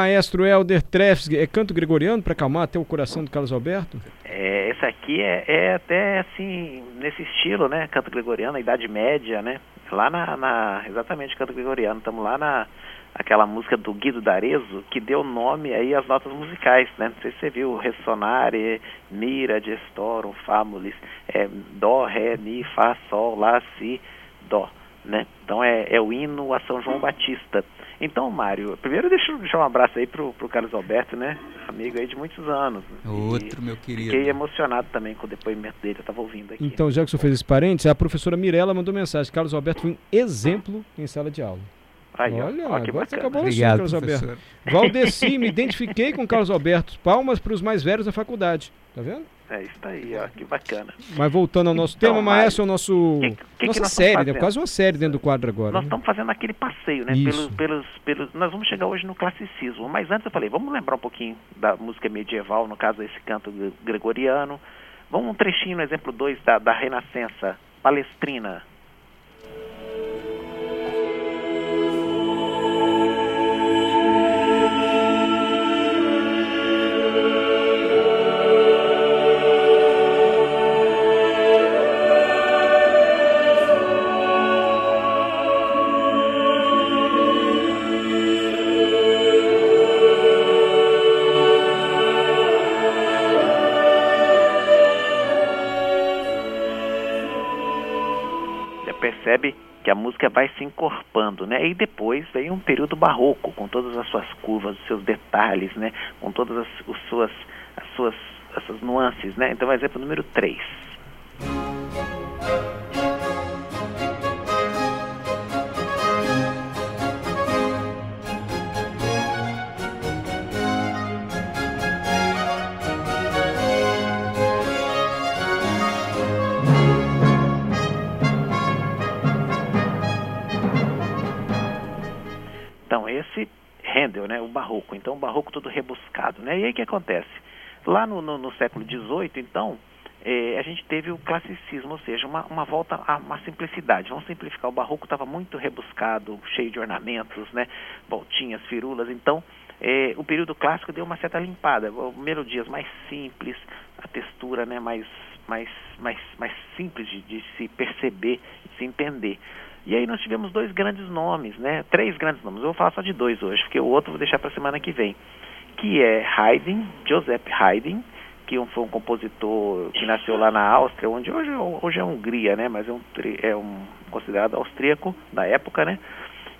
[0.00, 4.00] Maestro Helder Trefsg, é canto gregoriano para acalmar até o coração do Carlos Alberto?
[4.24, 7.86] É, esse aqui é, é, até assim, nesse estilo, né?
[7.88, 9.60] Canto gregoriano, a Idade Média, né?
[9.92, 12.66] Lá na, na exatamente, canto gregoriano, estamos lá na
[13.14, 17.08] aquela música do Guido D'Arezzo, que deu nome aí às notas musicais, né?
[17.08, 20.94] Não sei se você viu, Ressonare, Mira, Gestorum, Famulis,
[21.28, 24.00] é, Dó, Ré, Mi, Fá, Sol, Lá, Si,
[24.48, 24.70] Dó,
[25.04, 25.26] né?
[25.44, 27.64] Então é, é o hino a São João Batista.
[28.00, 31.38] Então, Mário, primeiro deixa eu deixar um abraço aí pro, pro Carlos Alberto, né?
[31.68, 32.82] Amigo aí de muitos anos.
[33.04, 34.10] Outro, e meu querido.
[34.10, 36.64] Fiquei emocionado também com o depoimento dele, eu estava ouvindo aqui.
[36.64, 39.30] Então, já que o senhor fez esse parênteses, a professora Mirella mandou mensagem.
[39.30, 41.60] Carlos Alberto foi um exemplo em sala de aula.
[42.14, 43.22] Aí, Olha, ó, que agora você bacana.
[43.22, 44.28] acabou Obrigado, Carlos professor.
[44.30, 44.42] Alberto.
[44.70, 46.98] Valdeci, me identifiquei com Carlos Alberto.
[47.04, 48.72] Palmas para os mais velhos da faculdade.
[48.94, 49.24] Tá vendo?
[49.50, 50.94] É isso aí, ó, que bacana.
[51.16, 53.18] Mas voltando ao nosso Então, tema, maestro, é o nosso.
[53.20, 54.38] que- que que nossa nós série, né?
[54.38, 55.72] Quase uma série dentro do quadro agora.
[55.72, 55.86] Nós né?
[55.86, 57.14] estamos fazendo aquele passeio, né?
[57.14, 57.50] Isso.
[57.50, 59.88] Pelos, pelos, pelos, nós vamos chegar hoje no classicismo.
[59.88, 63.50] Mas antes eu falei, vamos lembrar um pouquinho da música medieval, no caso esse canto
[63.50, 64.60] gre- gregoriano.
[65.10, 68.62] Vamos um trechinho no exemplo 2 da, da Renascença, Palestrina.
[98.94, 101.66] Percebe que a música vai se encorpando, né?
[101.66, 105.92] E depois vem um período barroco, com todas as suas curvas, os seus detalhes, né?
[106.20, 107.30] Com todas as, os suas,
[107.76, 108.14] as suas
[108.56, 109.52] essas nuances, né?
[109.52, 110.58] Então, exemplo número 3.
[134.10, 134.94] Handel, né, o barroco.
[134.94, 136.58] Então, o barroco todo rebuscado, né?
[136.58, 137.28] E aí o que acontece?
[137.86, 139.78] Lá no, no, no século XVIII, então,
[140.22, 144.10] eh, a gente teve o classicismo, ou seja, uma, uma volta a uma simplicidade.
[144.10, 147.66] Vamos simplificar, o barroco estava muito rebuscado, cheio de ornamentos, né?
[148.08, 149.08] Voltinhas, firulas.
[149.08, 149.42] Então,
[149.80, 151.90] eh, o período clássico deu uma certa limpada.
[152.16, 153.56] Melodias mais simples,
[153.96, 155.06] a textura né, mais,
[155.48, 155.68] mais,
[155.98, 159.38] mais, mais simples de, de se perceber, de se entender.
[159.90, 161.84] E aí nós tivemos dois grandes nomes, né?
[161.90, 162.60] Três grandes nomes.
[162.60, 164.78] Eu vou falar só de dois hoje, porque o outro vou deixar para a semana
[164.78, 165.16] que vem.
[165.78, 168.00] Que é Haydn, Joseph Haydn,
[168.46, 171.50] que foi um compositor que nasceu lá na Áustria, onde hoje,
[171.82, 172.68] hoje é Hungria, né?
[172.68, 173.00] Mas é um,
[173.42, 173.78] é um
[174.12, 175.98] considerado austríaco da época, né?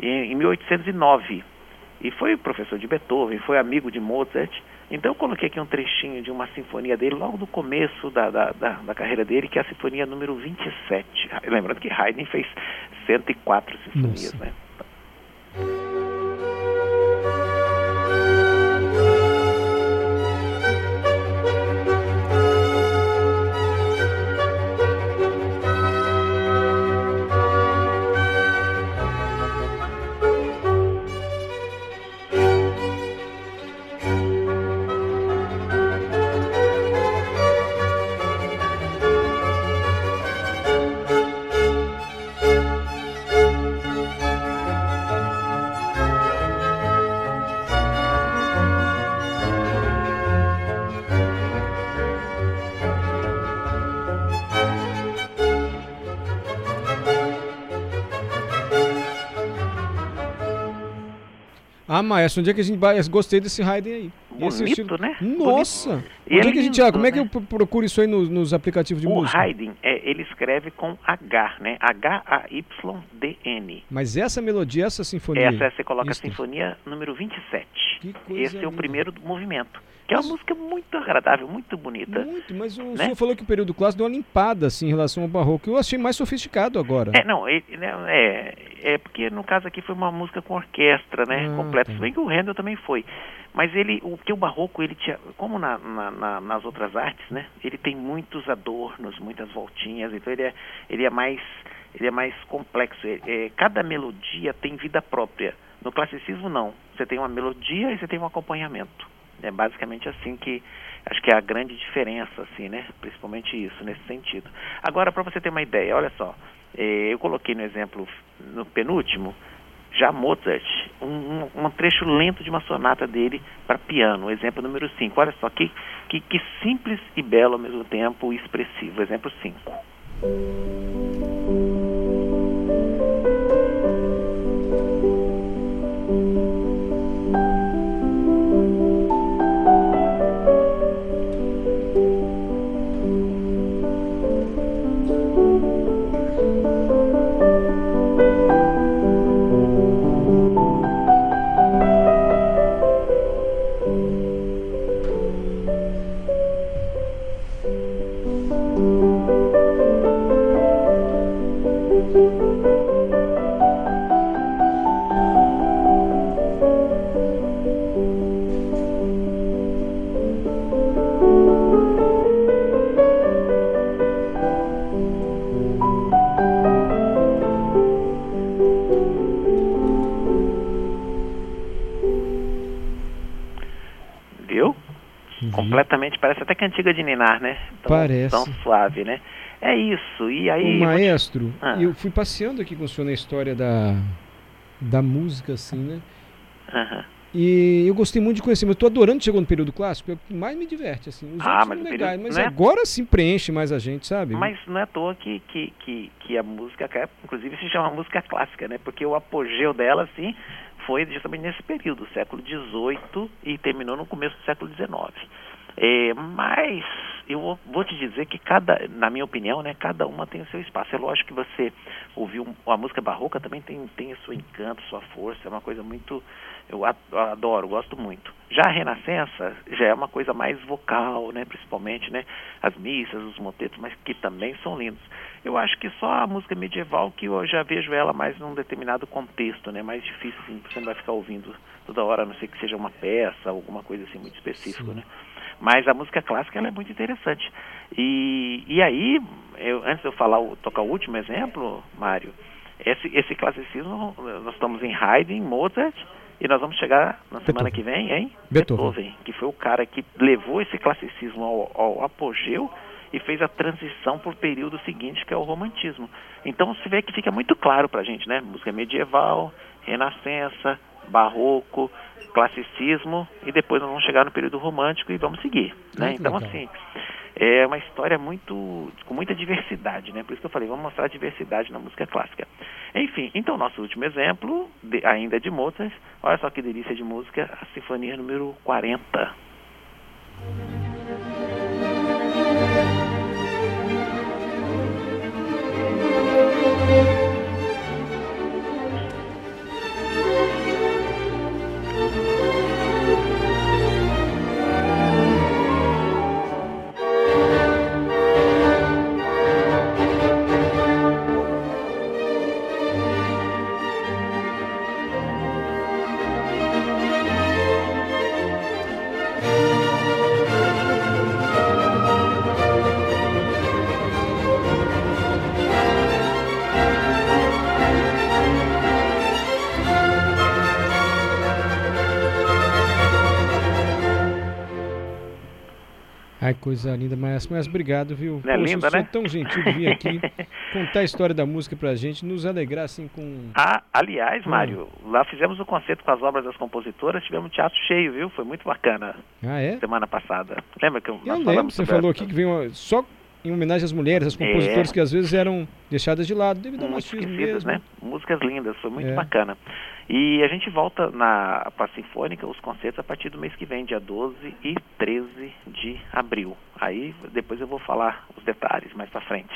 [0.00, 1.44] E, em 1809.
[2.00, 4.58] E foi professor de Beethoven, foi amigo de Mozart.
[4.90, 8.52] Então eu coloquei aqui um trechinho de uma sinfonia dele, logo do começo da, da,
[8.52, 11.28] da, da carreira dele, que é a sinfonia número 27.
[11.46, 12.46] Lembrando que Haydn fez
[13.08, 14.44] 104 sinfonias, Nossa.
[14.44, 14.52] né?
[61.98, 63.02] Ah, maestro, onde é que a gente vai?
[63.08, 64.10] Gostei desse Raiden aí.
[64.30, 65.16] Bonito, né?
[65.20, 66.04] Nossa!
[66.24, 66.80] E Onde é é que a gente.
[66.80, 69.36] ah, como é que eu pro- procuro isso aí nos, nos aplicativos de O música?
[69.36, 71.76] Haydn, é, ele escreve com H, né?
[71.80, 73.82] H-A-Y-D-N.
[73.90, 75.48] Mas essa melodia, essa sinfonia.
[75.48, 76.20] Essa você coloca Isso.
[76.24, 77.66] a sinfonia número 27.
[78.30, 78.76] Esse é o linda.
[78.76, 79.80] primeiro movimento.
[80.06, 82.20] Que é uma música muito agradável, muito bonita.
[82.24, 82.96] Muito, mas o né?
[82.96, 85.68] senhor falou que o período clássico deu uma limpada assim, em relação ao barroco.
[85.68, 87.12] Eu achei mais sofisticado agora.
[87.14, 87.62] É, não, é,
[88.08, 88.54] é,
[88.94, 91.90] é porque no caso aqui foi uma música com orquestra, né, Ah, completa.
[91.90, 91.94] tá.
[91.94, 93.04] Se bem que o Handel também foi.
[93.52, 97.28] Mas ele, o que o barroco, ele tinha, como na, na- na- nas outras artes,
[97.30, 100.54] né, ele tem muitos adornos, muitas voltinhas, então ele é,
[100.88, 101.38] ele é mais,
[101.94, 103.06] ele é mais complexo.
[103.06, 105.54] É- é, cada melodia tem vida própria.
[105.84, 106.72] No classicismo não.
[106.98, 109.06] Você tem uma melodia e você tem um acompanhamento.
[109.40, 110.60] É basicamente assim que
[111.08, 112.84] acho que é a grande diferença, assim, né?
[113.00, 114.50] Principalmente isso, nesse sentido.
[114.82, 116.34] Agora, para você ter uma ideia, olha só,
[116.76, 118.06] eh, eu coloquei no exemplo
[118.40, 119.32] no penúltimo,
[119.92, 120.64] já Mozart,
[121.00, 125.20] um, um- trecho lento de uma sonata dele para piano, exemplo número 5.
[125.20, 125.70] Olha só, que,
[126.08, 129.00] que, que simples e belo ao mesmo tempo e expressivo.
[129.00, 130.97] Exemplo 5.
[185.40, 185.50] Vi.
[185.50, 187.56] Completamente, parece até cantiga de Ninar, né?
[187.82, 188.30] Tão, Parece.
[188.44, 189.20] Tão suave, né?
[189.60, 190.62] É isso, e aí...
[190.62, 191.76] O vou te- maestro, Ah.
[191.80, 193.94] eu fui passeando aqui com o senhor na história da,
[194.80, 196.00] da música, assim, né?
[196.72, 197.04] Aham.
[197.34, 200.14] E eu gostei muito de conhecer, mas eu tô adorando chegou no período clássico, é
[200.14, 201.36] o que mais me diverte, assim.
[201.36, 202.44] Os Ah, mas legais, período- mas né?
[202.46, 204.34] agora sim preenche mais a gente, sabe?
[204.34, 206.88] Mas não é à toa que, que, que, que a música,
[207.22, 208.78] inclusive, se chama música clássica, né?
[208.82, 210.34] Porque o apogeu dela, assim,
[210.88, 214.88] foi justamente nesse período, século XVIII e terminou no começo do século XIX.
[215.76, 216.82] É, mas
[217.28, 220.58] eu vou, te dizer que cada, na minha opinião, né, cada uma tem o seu
[220.60, 220.96] espaço.
[220.96, 221.70] É lógico que você
[222.16, 225.82] ouviu a música barroca também tem, tem o seu encanto, sua força, é uma coisa
[225.82, 226.22] muito.
[226.68, 228.32] Eu adoro, gosto muito.
[228.50, 232.24] Já a Renascença já é uma coisa mais vocal, né, principalmente, né,
[232.62, 235.00] as missas, os motetos, mas que também são lindos.
[235.44, 239.06] Eu acho que só a música medieval que eu já vejo ela mais num determinado
[239.06, 241.54] contexto, né, mais difícil, assim, você não vai ficar ouvindo
[241.86, 244.94] toda hora, a não ser que seja uma peça, alguma coisa assim muito específica, Sim.
[244.94, 245.02] né.
[245.60, 247.50] Mas a música clássica ela é muito interessante.
[247.96, 249.20] E, e aí,
[249.56, 252.32] eu, antes de eu falar, tocar o último exemplo, Mário,
[252.84, 255.96] esse, esse classicismo, nós estamos em Haydn, Mozart,
[256.40, 257.72] e nós vamos chegar na semana Beethoven.
[257.72, 259.14] que vem em Beethoven.
[259.24, 262.70] que foi o cara que levou esse classicismo ao, ao apogeu
[263.12, 266.08] e fez a transição para o período seguinte, que é o romantismo.
[266.44, 268.40] Então você vê que fica muito claro para a gente, né?
[268.40, 269.52] Música medieval,
[269.82, 271.90] renascença, barroco,
[272.34, 275.74] classicismo, e depois nós vamos chegar no período romântico e vamos seguir.
[275.98, 276.08] Né?
[276.08, 276.48] Muito Então, legal.
[276.48, 276.68] assim,
[277.36, 280.22] é uma história muito com muita diversidade, né?
[280.22, 282.46] Por isso que eu falei, vamos mostrar a diversidade na música clássica.
[282.94, 287.48] Enfim, então nosso último exemplo, de- ainda de Mozart, olha só que delícia de música,
[287.60, 289.34] a Sinfonia número 40.
[336.68, 338.42] Coisa linda, mas, mas obrigado, viu?
[338.44, 339.08] Não é Poxa, linda, né?
[339.10, 340.20] tão gentil de vir aqui
[340.72, 343.50] contar a história da música pra gente, nos alegrar assim com.
[343.54, 344.50] Ah, aliás, Hum.
[344.50, 348.28] Mário, lá fizemos o concerto com as obras das compositoras, tivemos um teatro cheio, viu?
[348.30, 349.78] Foi muito bacana Ah, é?
[349.78, 350.62] semana passada.
[350.82, 353.04] Lembra que Eu nós lembro, você falou essa- aqui que veio uma- só
[353.44, 354.92] em homenagem às mulheres, às compositoras É.
[354.92, 357.70] que às vezes eram deixadas de lado devido ao machismo mesmo.
[357.70, 357.80] né?
[358.02, 359.14] Músicas lindas, foi muito É.
[359.14, 359.56] bacana.
[360.08, 363.66] E a gente volta na para a Sinfônica, os concertos a partir do mês que
[363.66, 366.56] vem, dia 12 e 13 de abril.
[366.80, 369.52] Aí depois eu vou falar os detalhes mais pra frente.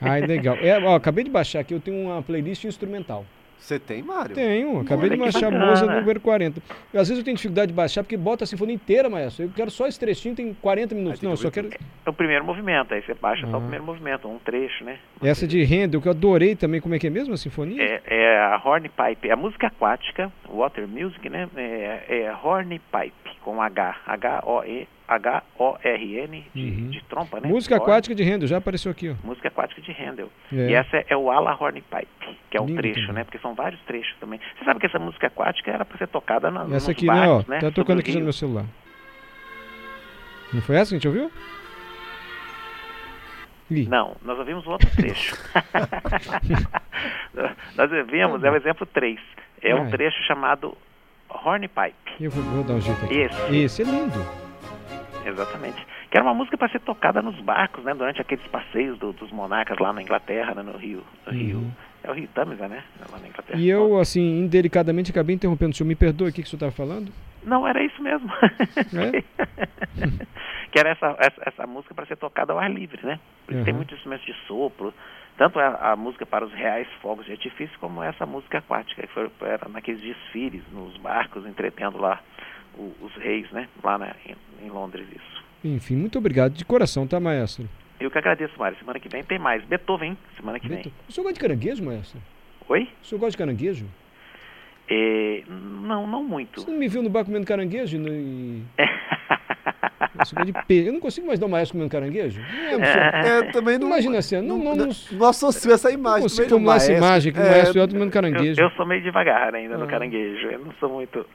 [0.00, 0.56] Ai, legal.
[0.56, 3.26] É, ó, acabei de baixar aqui, eu tenho uma playlist instrumental.
[3.58, 4.34] Você tem, Mário?
[4.34, 5.66] Tenho, acabei Olha de baixar bacana.
[5.66, 6.62] Moza número 40.
[6.94, 9.44] Às vezes eu tenho dificuldade de baixar porque bota a sinfonia inteira, maestro.
[9.46, 11.20] Eu quero só esse trechinho, tem 40 minutos.
[11.20, 11.70] Não, eu que só quero.
[12.04, 13.58] É o primeiro movimento, aí você baixa só Ah.
[13.58, 14.98] o primeiro movimento, um trecho, né?
[15.22, 17.82] Essa de Handel, que eu adorei também, como é que é mesmo a sinfonia?
[17.82, 21.48] É, é a hornpipe, a música aquática, water music, né?
[21.56, 26.90] É, é hornpipe, com H, H-O-E, H-O-R-N, de, Uhum.
[26.90, 27.48] de trompa, né?
[27.48, 29.14] Música Horn- aquática de Handel, já apareceu aqui, ó.
[29.26, 30.30] Música aquática de Handel.
[30.52, 30.70] É.
[30.70, 32.08] E essa é, é o ala hornpipe,
[32.50, 33.14] que é o Lindo trecho, também.
[33.14, 33.24] né?
[33.24, 34.40] Porque são vários trechos também.
[34.58, 37.42] Você sabe que essa música aquática era para ser tocada na, Essa aqui, né, ó.
[37.48, 37.58] né?
[37.60, 38.64] Tá tocando o aqui no meu celular.
[40.52, 41.30] Não foi essa que a gente ouviu?
[43.68, 45.34] Não, nós ouvimos um outro trecho.
[47.76, 49.18] nós ouvimos, é o exemplo 3.
[49.62, 49.90] É um Ai.
[49.90, 50.76] trecho chamado
[51.28, 51.94] hornpipe.
[52.20, 53.14] eu vou, vou dar um jeito aqui.
[53.18, 53.56] Esse.
[53.56, 54.45] Esse é lindo.
[55.26, 55.84] Exatamente.
[56.10, 57.92] Que era uma música para ser tocada nos barcos, né?
[57.94, 61.02] Durante aqueles passeios do- dos monarcas lá na Inglaterra, né, no Rio.
[61.26, 61.38] No Uhum.
[61.38, 61.72] Rio.
[62.04, 62.84] É o Rio Tamisa, né?
[63.10, 63.58] Lá na Inglaterra.
[63.58, 65.88] E eu, assim, indelicadamente acabei interrompendo o senhor.
[65.88, 67.12] Me perdoe, o que, que o senhor estava falando?
[67.42, 68.28] Não, era isso mesmo.
[68.32, 69.22] É?
[70.70, 73.18] que era essa, essa, essa música para ser tocada ao ar livre, né?
[73.46, 73.78] Por isso tem Uhum.
[73.78, 74.92] muitos instrumentos de sopro.
[75.36, 79.12] Tanto a, a música para os reais fogos de artifício, como essa música aquática, que
[79.12, 82.20] foi, era naqueles desfiles, nos barcos, entretendo lá
[83.00, 83.68] os reis, né?
[83.82, 85.44] Lá na- em, em Londres, isso.
[85.64, 86.52] Enfim, muito obrigado.
[86.52, 87.68] De coração, tá, maestro?
[87.98, 88.76] Eu que agradeço, Mário.
[88.78, 89.64] Semana que vem tem mais.
[89.64, 90.18] Beethoven, hein?
[90.36, 90.78] semana que vem.
[90.78, 92.20] Beto, O senhor gosta de caranguejo, maestro?
[92.68, 92.88] Oi?
[93.02, 93.86] O senhor gosta de caranguejo?
[94.88, 96.60] É, não, não muito.
[96.60, 97.98] Você não me viu no bar comendo caranguejo?
[97.98, 98.62] No, e...
[100.44, 100.88] De peixe.
[100.88, 102.40] Eu não consigo mais dar o maestro comendo caranguejo.
[102.40, 102.86] Não senhor.
[103.14, 103.86] É, eu também não.
[103.88, 106.22] Imagina assim, não, não, não, Não associo essa não imagem.
[106.22, 107.06] consigo do tomar essa maestro.
[107.06, 108.60] imagem que o É, maestro eu comendo Eu, caranguejo.
[108.60, 109.88] eu sou meio devagar ainda no Ah.
[109.88, 110.46] caranguejo.
[110.48, 111.26] Eu não sou muito.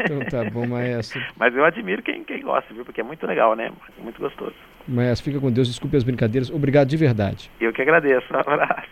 [0.00, 1.20] Então tá bom, maestro.
[1.36, 2.84] Mas eu admiro quem, quem gosta, viu?
[2.84, 3.70] Porque é muito legal, né?
[3.98, 4.54] Muito gostoso.
[4.88, 5.68] Maestro, fica com Deus.
[5.68, 6.50] Desculpe as brincadeiras.
[6.50, 7.50] Obrigado de verdade.
[7.60, 8.26] Eu que agradeço.
[8.34, 8.88] Um abraço.